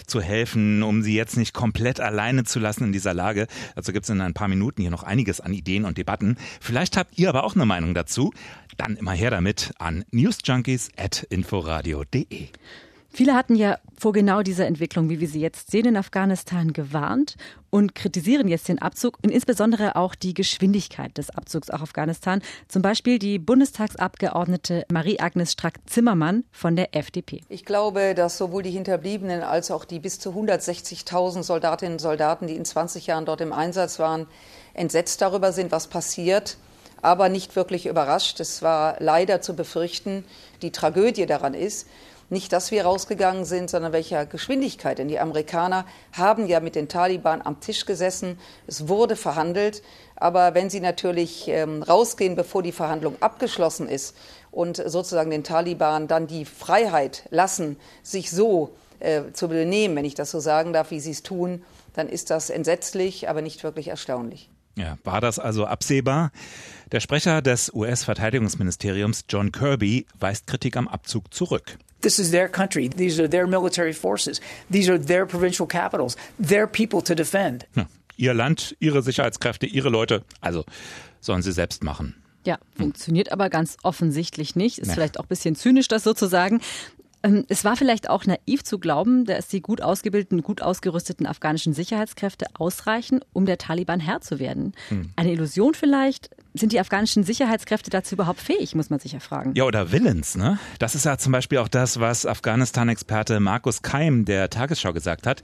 zu 0.07 0.23
helfen, 0.23 0.83
um 0.83 1.03
sie 1.03 1.15
jetzt 1.15 1.37
nicht 1.37 1.53
komplett 1.53 2.01
alleine 2.01 2.45
zu 2.45 2.59
lassen 2.59 2.85
in 2.85 2.93
dieser 2.93 3.13
Lage. 3.13 3.47
Dazu 3.77 3.93
gibt 3.93 4.05
es 4.05 4.11
in 4.11 4.23
ein 4.23 4.33
paar 4.33 4.49
Minuten 4.49 4.81
hier 4.81 4.91
noch 4.91 5.03
einiges 5.03 5.43
an 5.43 5.53
Ideen 5.53 5.85
und 5.85 5.99
Debatten. 5.99 6.39
Vielleicht 6.63 6.97
habt 6.97 7.19
ihr 7.19 7.29
aber 7.29 7.45
auch 7.45 7.55
eine 7.55 7.67
Meinung 7.67 7.93
dazu. 7.93 8.33
Dann 8.79 8.97
immer 8.97 9.13
her 9.13 9.31
damit 9.31 9.75
an 9.79 10.07
newsjunkies.inforadio.de. 10.11 12.49
Viele 13.11 13.35
hatten 13.35 13.57
ja 13.57 13.79
vor 13.99 14.13
genau 14.13 14.43
dieser 14.43 14.67
Entwicklung, 14.67 15.09
wie 15.09 15.19
wir 15.19 15.29
sie 15.29 15.41
jetzt 15.41 15.71
sehen 15.71 15.87
in 15.87 15.97
Afghanistan, 15.97 16.73
gewarnt 16.73 17.37
und 17.71 17.95
kritisieren 17.95 18.49
jetzt 18.49 18.69
den 18.69 18.81
Abzug 18.81 19.19
und 19.25 19.31
insbesondere 19.31 19.97
auch 19.97 20.15
die 20.15 20.35
Geschwindigkeit 20.35 21.17
des 21.17 21.31
Abzugs 21.31 21.71
aus 21.71 21.81
Afghanistan. 21.81 22.43
Zum 22.69 22.83
Beispiel 22.83 23.19
die 23.19 23.39
Bundestagsabgeordnete 23.39 24.85
Marie-Agnes 24.93 25.53
Strack-Zimmermann 25.53 26.45
von 26.53 26.77
der 26.77 26.95
FDP. 26.95 27.41
Ich 27.49 27.65
glaube, 27.65 28.15
dass 28.15 28.39
sowohl 28.39 28.63
die 28.63 28.71
Hinterbliebenen 28.71 29.43
als 29.43 29.71
auch 29.71 29.85
die 29.85 29.99
bis 29.99 30.21
zu 30.21 30.31
160.000 30.31 31.43
Soldatinnen 31.43 31.95
und 31.95 32.01
Soldaten, 32.01 32.47
die 32.47 32.57
in 32.57 32.65
20 32.65 33.07
Jahren 33.07 33.25
dort 33.25 33.41
im 33.41 33.53
Einsatz 33.53 33.99
waren, 33.99 34.27
entsetzt 34.75 35.23
darüber 35.23 35.53
sind, 35.53 35.73
was 35.73 35.87
passiert 35.87 36.59
aber 37.01 37.29
nicht 37.29 37.57
wirklich 37.57 37.87
überrascht. 37.87 38.41
Es 38.41 38.61
war 38.61 38.97
leider 38.99 39.41
zu 39.41 39.55
befürchten. 39.55 40.25
Die 40.63 40.73
Tragödie 40.73 41.27
daran 41.27 41.55
ist, 41.55 41.87
nicht, 42.31 42.53
dass 42.53 42.71
wir 42.71 42.85
rausgegangen 42.85 43.45
sind, 43.45 43.71
sondern 43.71 43.93
welcher 43.93 44.27
Geschwindigkeit. 44.27 44.99
Denn 44.99 45.09
die 45.09 45.19
Amerikaner 45.19 45.87
haben 46.13 46.47
ja 46.47 46.61
mit 46.61 46.75
den 46.75 46.89
Taliban 46.89 47.41
am 47.43 47.61
Tisch 47.61 47.87
gesessen. 47.87 48.39
Es 48.67 48.89
wurde 48.89 49.17
verhandelt. 49.17 49.83
Aber 50.17 50.55
wenn 50.55 50.69
sie 50.69 50.81
natürlich 50.81 51.49
ähm, 51.49 51.83
rausgehen, 51.83 52.37
bevor 52.37 52.63
die 52.63 52.73
Verhandlung 52.73 53.17
abgeschlossen 53.21 53.89
ist 53.89 54.17
und 54.51 54.77
sozusagen 54.77 55.31
den 55.31 55.45
Taliban 55.45 56.09
dann 56.09 56.27
die 56.27 56.45
Freiheit 56.45 57.25
lassen, 57.31 57.77
sich 58.03 58.31
so 58.31 58.75
äh, 59.01 59.33
zu 59.33 59.49
benehmen, 59.49 59.97
wenn 59.97 60.05
ich 60.05 60.15
das 60.15 60.31
so 60.31 60.41
sagen 60.41 60.73
darf, 60.73 60.91
wie 60.91 61.01
sie 61.01 61.13
es 61.13 61.23
tun, 61.23 61.63
dann 61.95 62.09
ist 62.09 62.31
das 62.31 62.51
entsetzlich, 62.51 63.29
aber 63.29 63.43
nicht 63.43 63.63
wirklich 63.63 63.89
erstaunlich. 63.89 64.51
Ja, 64.77 64.97
war 65.03 65.21
das 65.21 65.39
also 65.39 65.67
absehbar? 65.67 66.31
Der 66.93 67.01
Sprecher 67.01 67.43
des 67.43 67.73
US-Verteidigungsministeriums 67.75 69.25
John 69.29 69.51
Kirby 69.51 70.07
weist 70.19 70.47
Kritik 70.47 70.77
am 70.77 70.87
Abzug 70.87 71.35
zurück. 71.35 71.79
This 72.01 72.19
is 72.19 72.31
their 72.31 72.49
country. 72.49 72.89
These 72.89 73.21
are 73.21 73.29
their 73.29 73.47
military 73.47 73.93
forces. 73.93 74.41
These 74.71 74.91
are 74.91 75.01
their 75.01 75.27
provincial 75.27 75.67
capitals. 75.67 76.17
Their 76.39 76.67
people 76.67 77.03
to 77.03 77.15
defend. 77.15 77.67
Ja, 77.75 77.87
ihr 78.17 78.35
Land, 78.35 78.77
ihre 78.79 79.03
Sicherheitskräfte, 79.03 79.67
ihre 79.67 79.89
Leute. 79.89 80.23
Also 80.41 80.65
sollen 81.21 81.43
sie 81.43 81.53
selbst 81.53 81.83
machen. 81.83 82.15
Ja, 82.47 82.59
funktioniert 82.77 83.33
aber 83.33 83.51
ganz 83.51 83.77
offensichtlich 83.83 84.57
nicht. 84.57 84.79
Ist 84.79 84.89
nee. 84.89 84.95
vielleicht 84.95 85.19
auch 85.19 85.25
ein 85.25 85.29
bisschen 85.29 85.55
zynisch, 85.55 85.89
das 85.89 86.05
sozusagen. 86.05 86.61
Ähm, 87.23 87.45
es 87.49 87.65
war 87.65 87.77
vielleicht 87.77 88.09
auch 88.09 88.27
naiv 88.27 88.63
zu 88.63 88.79
glauben, 88.79 89.25
dass 89.25 89.49
die 89.49 89.61
gut 89.61 89.83
ausgebildeten, 89.83 90.43
gut 90.43 90.63
ausgerüsteten 90.63 91.27
afghanischen 91.27 91.75
Sicherheitskräfte 91.75 92.47
ausreichen, 92.55 93.21
um 93.33 93.45
der 93.45 93.59
Taliban 93.59 94.01
Herr 94.01 94.21
zu 94.21 94.39
werden. 94.39 94.73
Hm. 94.89 95.11
Eine 95.17 95.33
Illusion 95.33 95.75
vielleicht? 95.75 96.31
Sind 96.59 96.73
die 96.73 96.81
afghanischen 96.81 97.23
Sicherheitskräfte 97.23 97.89
dazu 97.89 98.17
überhaupt 98.17 98.41
fähig, 98.41 98.75
muss 98.75 98.91
man 98.91 98.99
sich 98.99 99.13
ja 99.13 99.21
fragen. 99.21 99.53
Ja, 99.55 99.65
oder 99.65 99.93
Willens, 99.93 100.37
ne? 100.37 100.59
Das 100.79 100.95
ist 100.95 101.05
ja 101.05 101.17
zum 101.17 101.33
Beispiel 101.33 101.59
auch 101.59 101.69
das, 101.69 102.01
was 102.01 102.27
Afghanistan-Experte 102.27 103.39
Markus 103.39 103.83
Keim 103.83 104.25
der 104.25 104.51
Tagesschau 104.51 104.93
gesagt 104.93 105.27
hat. 105.27 105.43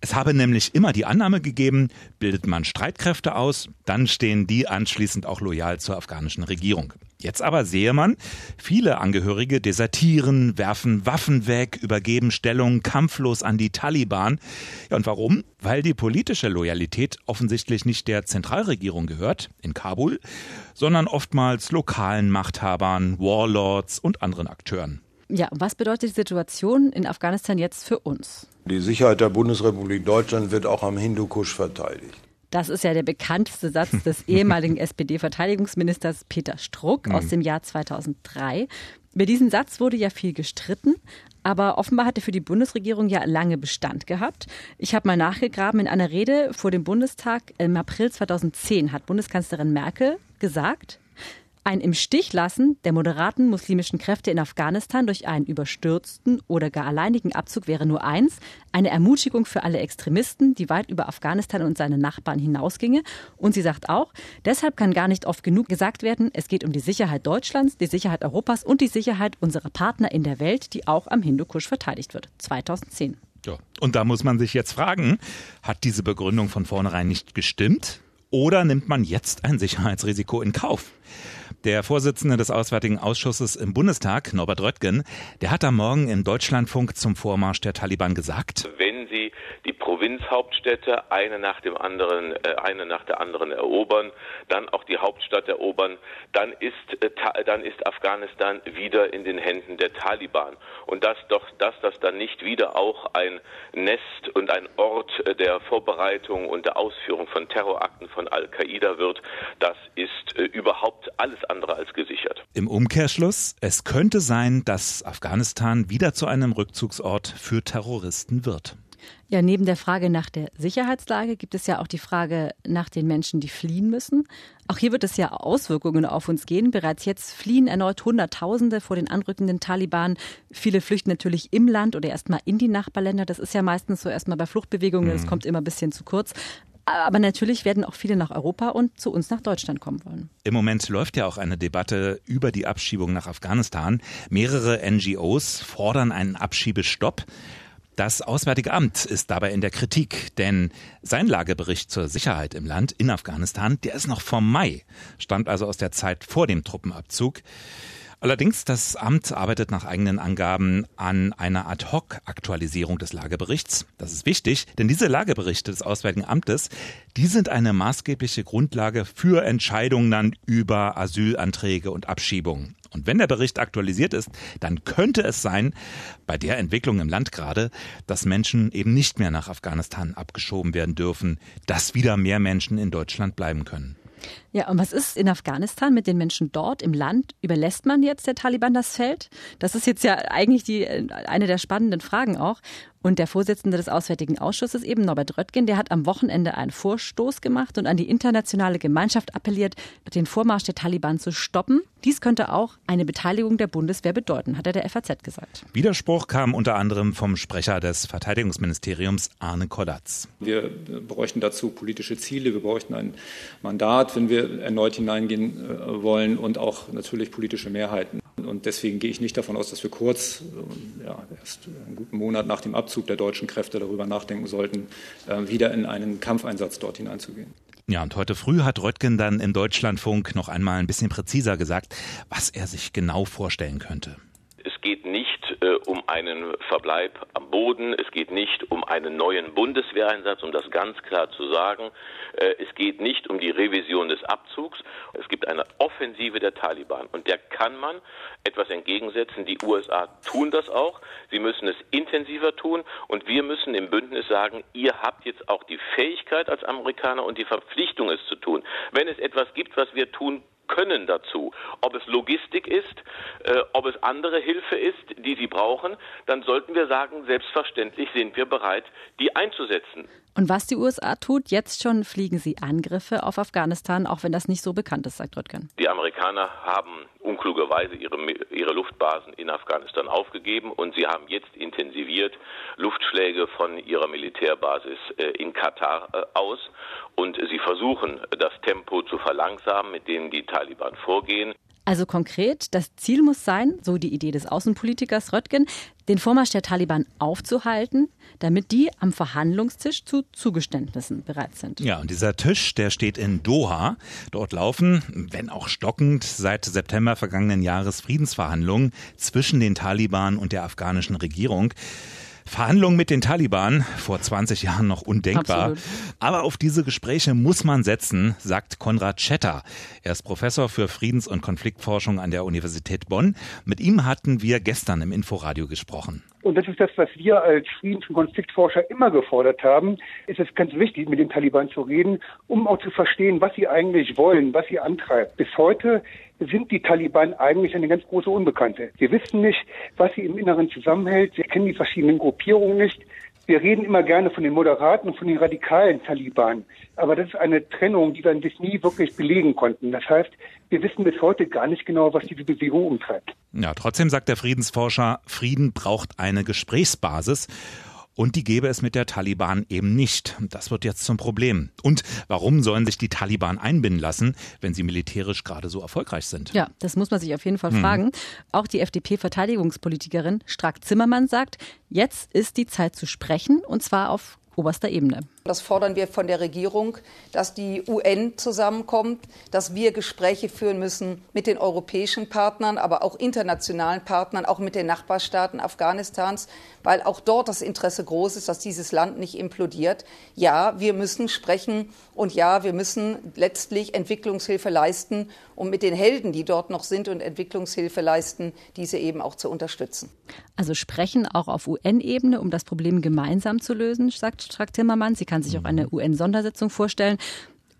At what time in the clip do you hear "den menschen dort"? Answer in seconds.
186.06-186.82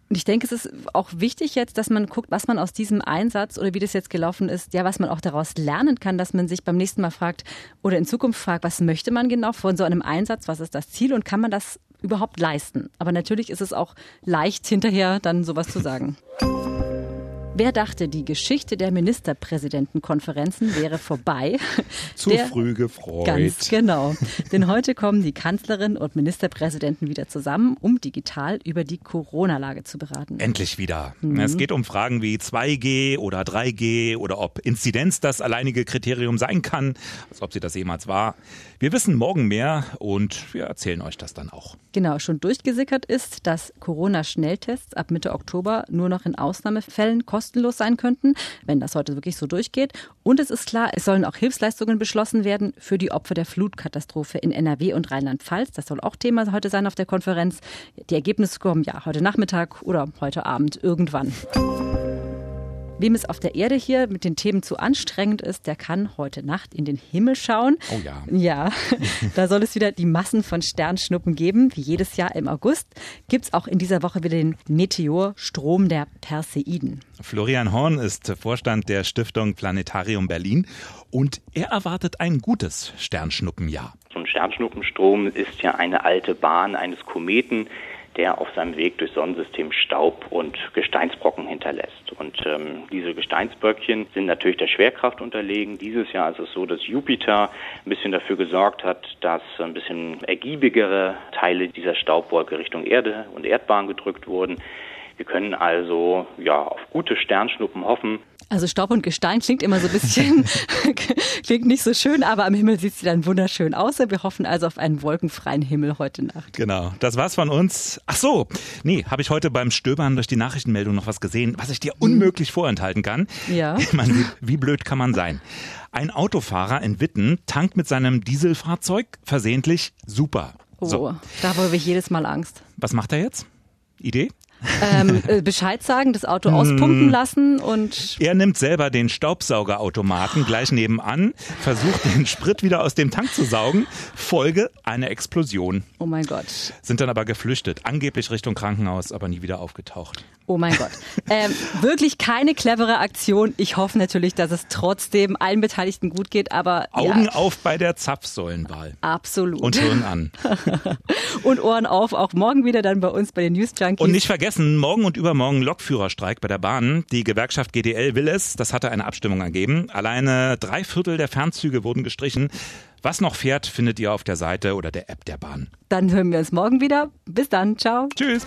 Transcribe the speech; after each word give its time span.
Und 0.09 0.17
ich 0.17 0.25
denke, 0.25 0.47
es 0.47 0.53
ist 0.53 0.71
auch 0.95 1.11
wichtig 1.17 1.57
jetzt, 1.57 1.77
dass 1.77 1.91
man 1.91 2.07
guckt, 2.07 2.31
was 2.31 2.47
man 2.47 2.59
aus 2.59 2.73
diesem 2.73 3.03
Einsatz 3.03 3.59
oder 3.59 3.75
wie 3.75 3.81
das 3.81 3.93
jetzt 3.93 4.11
gelaufen 4.11 4.49
ist, 4.49 4.73
ja, 4.73 4.85
was 4.85 5.01
man 5.01 5.11
auch 5.11 5.21
daraus 5.21 5.57
lernen 5.57 5.99
kann, 5.99 6.17
dass 6.17 6.33
man 6.33 6.47
sich 6.47 6.63
beim 6.63 6.77
nächsten 6.77 7.03
Mal 7.03 7.11
fragt 7.11 7.43
oder 7.83 7.99
in 7.99 8.07
Zukunft 8.07 8.41
fragt, 8.41 8.65
was 8.65 8.81
möchte 8.81 9.11
man 9.11 9.29
genau 9.29 9.53
von 9.53 9.77
so 9.77 9.85
einem 9.85 10.01
Einsatz, 10.01 10.47
was 10.47 10.61
ist 10.61 10.75
das 10.75 10.89
Ziel 10.89 11.13
und 11.13 11.25
kann 11.25 11.41
man 11.41 11.51
das 11.51 11.81
überhaupt 12.01 12.39
leisten? 12.39 12.91
Aber 12.99 13.11
natürlich 13.11 13.51
ist 13.51 13.61
es 13.61 13.73
auch 13.73 13.95
leicht, 14.25 14.67
hinterher 14.69 15.19
dann 15.21 15.43
sowas 15.43 15.69
zu 15.69 15.81
sagen. 15.81 16.17
Wer 17.59 17.73
dachte, 17.73 18.07
die 18.07 18.25
Geschichte 18.25 18.77
der 18.77 18.93
Ministerpräsidentenkonferenzen 18.93 20.77
wäre 20.77 20.97
vorbei? 20.97 21.57
Zu 22.15 22.31
der, 22.31 22.47
früh 22.47 22.73
gefreut. 22.73 23.27
Ganz 23.27 23.69
genau. 23.69 24.15
Denn 24.53 24.69
heute 24.69 24.95
kommen 24.95 25.25
die 25.25 25.33
Kanzlerin 25.33 25.97
und 25.97 26.15
Ministerpräsidenten 26.15 27.09
wieder 27.09 27.27
zusammen, 27.27 27.77
um 27.81 28.01
digital 28.01 28.61
über 28.65 28.85
die 28.85 28.99
Corona-Lage 28.99 29.83
zu 29.83 29.99
beraten. 29.99 30.39
Endlich 30.39 30.79
wieder. 30.79 31.17
Mhm. 31.21 31.41
Es 31.41 31.57
geht 31.57 31.73
um 31.73 31.83
Fragen 31.83 32.23
wie 32.23 32.37
2G 32.37 33.19
oder 33.19 33.41
3G 33.41 34.17
oder 34.17 34.39
ob 34.39 34.61
Inzidenz 34.61 35.19
das 35.19 35.41
alleinige 35.41 35.85
Kriterium 35.85 36.39
sein 36.39 36.63
kann, 36.63 36.95
als 37.29 37.43
ob 37.43 37.53
sie 37.53 37.59
das 37.59 37.75
jemals 37.75 38.07
war. 38.07 38.37
Wir 38.79 38.93
wissen 38.93 39.17
morgen 39.17 39.49
mehr 39.49 39.85
und 39.99 40.55
wir 40.55 40.67
erzählen 40.67 41.03
euch 41.03 41.19
das 41.19 41.35
dann 41.35 41.51
auch. 41.51 41.75
Genau, 41.91 42.21
schon 42.21 42.39
durchgesickert 42.39 43.05
ist, 43.07 43.49
dass 43.49 43.73
Corona-Schnelltests 43.81 44.95
ab 44.95 45.11
Mitte 45.11 45.33
Oktober 45.33 45.85
nur 45.91 46.09
noch 46.09 46.25
in 46.25 46.37
Ausnahmefällen 46.37 47.27
kosten 47.27 47.48
kostenlos 47.49 47.79
sein 47.79 47.97
könnten, 47.97 48.35
wenn 48.67 48.79
das 48.79 48.95
heute 48.95 49.15
wirklich 49.15 49.37
so 49.37 49.47
durchgeht. 49.47 49.93
Und 50.23 50.39
es 50.39 50.51
ist 50.51 50.67
klar, 50.67 50.91
es 50.95 51.05
sollen 51.05 51.25
auch 51.25 51.37
Hilfsleistungen 51.37 51.99
beschlossen 51.99 52.45
werden 52.45 52.75
für 52.79 52.99
die 52.99 53.11
Opfer 53.11 53.35
der 53.35 53.47
Flutkatastrophe 53.47 54.39
in 54.39 54.53
NRW 54.53 54.93
und 54.93 55.11
Rheinland-Pfalz. 55.11 55.73
Das 55.73 55.87
soll 55.87 56.01
auch 56.01 56.17
Thema 56.17 56.53
heute 56.53 56.69
sein 56.69 56.87
auf 56.87 56.95
der 56.95 57.07
Konferenz. 57.07 57.61
Die 58.11 58.15
Ergebnisse 58.15 58.59
kommen 58.59 58.83
ja 58.83 59.07
heute 59.07 59.23
Nachmittag 59.23 59.83
oder 59.83 60.07
heute 60.21 60.45
Abend 60.45 60.79
irgendwann. 60.83 61.33
Wem 63.01 63.15
es 63.15 63.29
auf 63.29 63.39
der 63.39 63.55
Erde 63.55 63.77
hier 63.77 64.09
mit 64.09 64.25
den 64.25 64.35
Themen 64.35 64.61
zu 64.61 64.77
anstrengend 64.77 65.41
ist, 65.41 65.69
der 65.69 65.77
kann 65.77 66.17
heute 66.17 66.45
Nacht 66.45 66.75
in 66.75 66.85
den 66.85 66.97
Himmel 66.97 67.37
schauen. 67.37 67.77
Oh 67.93 68.01
ja. 68.05 68.25
Ja, 68.29 68.73
da 69.37 69.47
soll 69.47 69.63
es 69.63 69.77
wieder 69.77 69.93
die 69.93 70.05
Massen 70.05 70.43
von 70.43 70.63
Sternschnuppen 70.63 71.37
geben. 71.37 71.71
Wie 71.75 71.81
jedes 71.81 72.17
Jahr 72.17 72.35
im 72.35 72.49
August 72.49 72.89
gibt 73.29 73.45
es 73.45 73.53
auch 73.53 73.69
in 73.69 73.79
dieser 73.79 74.03
Woche 74.03 74.25
wieder 74.25 74.37
den 74.37 74.57
Meteorstrom 74.69 75.89
der 75.89 76.09
Perseiden. 76.21 76.99
Florian 77.21 77.71
Horn 77.71 78.01
ist 78.01 78.35
Vorstand 78.37 78.89
der 78.89 79.05
Stiftung 79.05 79.55
Planetarium 79.55 80.27
Berlin 80.27 80.67
und 81.13 81.41
er 81.55 81.69
erwartet 81.69 82.19
ein 82.19 82.39
gutes 82.39 82.93
Sternschnuppenjahr. 82.99 83.95
So 84.13 84.19
ein 84.19 84.27
Sternschnuppenstrom 84.27 85.29
ist 85.29 85.63
ja 85.63 85.77
eine 85.77 86.05
alte 86.05 86.35
Bahn 86.35 86.75
eines 86.75 87.07
Kometen, 87.07 87.69
der 88.19 88.41
auf 88.41 88.49
seinem 88.55 88.77
Weg 88.77 88.99
durch 88.99 89.13
Sonnensystem 89.13 89.71
Staub 89.71 90.27
und 90.31 90.59
Gesteinsbrocken 90.75 91.47
hinterlässt. 91.47 92.13
Und 92.19 92.37
ähm, 92.45 92.83
diese 92.91 93.15
Gesteinsböckchen 93.15 94.09
sind 94.13 94.27
natürlich 94.27 94.57
der 94.57 94.67
Schwerkraft 94.67 95.21
unterlegen. 95.21 95.79
Dieses 95.79 96.13
Jahr 96.13 96.33
ist 96.33 96.41
es 96.41 96.53
so, 96.53 96.67
dass 96.67 96.85
Jupiter 96.87 97.51
ein 97.85 97.89
bisschen 97.89 98.11
dafür 98.11 98.37
gesorgt 98.37 98.83
hat, 98.83 99.07
dass 99.21 99.43
ein 99.61 99.73
bisschen 99.73 100.23
ergiebigere 100.25 101.15
Teile 101.33 101.69
dieser 101.69 101.95
Staubwolke 101.95 102.59
Richtung 102.59 102.85
Erde 102.85 103.27
und 103.35 103.47
Erdbahn 103.47 103.87
gedrückt 103.87 104.27
wurden. 104.27 104.57
Wir 105.17 105.25
können 105.25 105.55
also 105.55 106.27
ja 106.39 106.63
auf 106.63 106.81
gute 106.91 107.17
Sternschnuppen 107.17 107.85
hoffen. 107.85 108.19
Also 108.51 108.67
Staub 108.67 108.91
und 108.91 109.03
Gestein 109.03 109.41
klingt 109.41 109.63
immer 109.63 109.79
so 109.79 109.89
ein 109.89 109.93
bisschen, 109.93 110.45
klingt 111.45 111.67
nicht 111.67 111.83
so 111.83 111.93
schön, 111.93 112.23
aber 112.23 112.47
am 112.47 112.55
Himmel 112.55 112.81
sieht 112.81 112.95
sie 112.95 113.05
dann 113.05 113.27
wunderschön 113.27 113.75
aus. 113.75 113.99
Wir 113.99 114.23
hoffen 114.23 114.47
also 114.47 114.67
auf 114.67 114.79
einen 114.79 115.03
wolkenfreien 115.03 115.61
Himmel 115.61 115.99
heute 115.99 116.25
Nacht. 116.25 116.55
Genau, 116.55 116.95
das 116.99 117.17
war's 117.17 117.35
von 117.35 117.51
uns. 117.51 118.01
Ach 118.07 118.17
so, 118.17 118.49
nee, 118.85 119.05
habe 119.05 119.21
ich 119.21 119.29
heute 119.29 119.51
beim 119.51 119.71
Stöbern 119.71 120.15
durch 120.15 120.27
die 120.27 120.37
Nachrichtenmeldung 120.37 120.95
noch 120.95 121.07
was 121.07 121.21
gesehen, 121.21 121.57
was 121.59 121.69
ich 121.69 121.79
dir 121.79 121.93
unmöglich 121.99 122.51
vorenthalten 122.51 123.03
kann. 123.03 123.27
Ja. 123.49 123.77
Ich 123.89 123.95
meine, 123.95 124.15
wie, 124.15 124.27
wie 124.41 124.57
blöd 124.59 124.85
kann 124.85 124.99
man 124.99 125.15
sein? 125.15 125.41
Ein 125.93 126.11
Autofahrer 126.11 126.83
in 126.83 127.01
Witten 127.01 127.39
tankt 127.47 127.77
mit 127.77 127.89
seinem 127.89 128.23
Dieselfahrzeug 128.23 129.07
versehentlich 129.25 129.93
super. 130.05 130.55
Oh, 130.79 130.87
so. 130.87 131.15
da 131.41 131.57
habe 131.57 131.75
ich 131.75 131.87
jedes 131.87 132.11
Mal 132.11 132.27
Angst. 132.27 132.63
Was 132.77 132.93
macht 132.93 133.13
er 133.13 133.21
jetzt? 133.21 133.47
Idee? 133.99 134.29
Ähm, 134.83 135.23
äh, 135.27 135.43
Bescheid 135.43 135.83
sagen, 135.83 136.13
das 136.13 136.25
Auto 136.25 136.51
auspumpen 136.51 137.07
hm. 137.07 137.11
lassen 137.11 137.61
und. 137.61 138.17
Er 138.21 138.35
nimmt 138.35 138.57
selber 138.59 138.91
den 138.91 139.09
Staubsaugerautomaten 139.09 140.45
gleich 140.45 140.73
nebenan, 140.73 141.35
versucht 141.61 142.05
den 142.05 142.27
Sprit 142.27 142.63
wieder 142.63 142.83
aus 142.83 142.95
dem 142.95 143.11
Tank 143.11 143.33
zu 143.33 143.45
saugen. 143.45 143.87
Folge 144.15 144.71
eine 144.85 145.11
Explosion. 145.11 145.85
Oh 145.99 146.07
mein 146.07 146.25
Gott. 146.25 146.47
Sind 146.83 147.01
dann 147.01 147.11
aber 147.11 147.25
geflüchtet, 147.25 147.81
angeblich 147.85 148.31
Richtung 148.31 148.55
Krankenhaus, 148.55 149.13
aber 149.13 149.29
nie 149.29 149.43
wieder 149.43 149.61
aufgetaucht. 149.61 150.25
Oh 150.49 150.57
mein 150.57 150.75
Gott. 150.77 150.91
Ähm, 151.29 151.53
wirklich 151.83 152.17
keine 152.17 152.55
clevere 152.55 153.01
Aktion. 153.01 153.53
Ich 153.59 153.77
hoffe 153.77 153.99
natürlich, 153.99 154.35
dass 154.35 154.51
es 154.51 154.65
trotzdem 154.71 155.37
allen 155.39 155.61
Beteiligten 155.61 156.09
gut 156.09 156.31
geht, 156.31 156.53
aber. 156.53 156.87
Augen 156.93 157.25
ja, 157.25 157.33
auf 157.33 157.59
bei 157.59 157.77
der 157.77 157.97
Zapfsäulenwahl. 157.97 158.97
Absolut. 159.03 159.61
Und 159.61 159.77
Hirn 159.77 160.03
an. 160.05 160.33
und 161.43 161.63
Ohren 161.63 161.85
auf, 161.85 162.15
auch 162.15 162.33
morgen 162.33 162.65
wieder 162.65 162.81
dann 162.81 163.01
bei 163.01 163.09
uns 163.09 163.33
bei 163.33 163.43
den 163.43 163.53
News 163.53 163.73
Junkies. 163.79 164.03
Und 164.03 164.11
nicht 164.11 164.27
vergessen, 164.27 164.79
morgen 164.79 165.05
und 165.05 165.19
übermorgen 165.19 165.61
Lokführerstreik 165.61 166.41
bei 166.41 166.49
der 166.49 166.59
Bahn. 166.59 167.05
Die 167.13 167.25
Gewerkschaft 167.25 167.75
GDL 167.75 168.15
will 168.15 168.27
es. 168.27 168.55
Das 168.55 168.73
hatte 168.73 168.91
eine 168.91 169.05
Abstimmung 169.05 169.43
ergeben. 169.43 169.91
Alleine 169.91 170.57
drei 170.57 170.83
Viertel 170.83 171.19
der 171.19 171.29
Fernzüge 171.29 171.85
wurden 171.85 172.05
gestrichen. 172.05 172.49
Was 173.03 173.21
noch 173.21 173.35
fährt, 173.35 173.67
findet 173.67 174.01
ihr 174.01 174.15
auf 174.15 174.25
der 174.25 174.37
Seite 174.37 174.75
oder 174.75 174.91
der 174.91 175.11
App 175.11 175.27
der 175.27 175.37
Bahn. 175.37 175.69
Dann 175.91 176.11
hören 176.11 176.33
wir 176.33 176.39
uns 176.39 176.53
morgen 176.53 176.81
wieder. 176.81 177.11
Bis 177.27 177.51
dann. 177.51 177.77
Ciao. 177.77 178.09
Tschüss. 178.17 178.47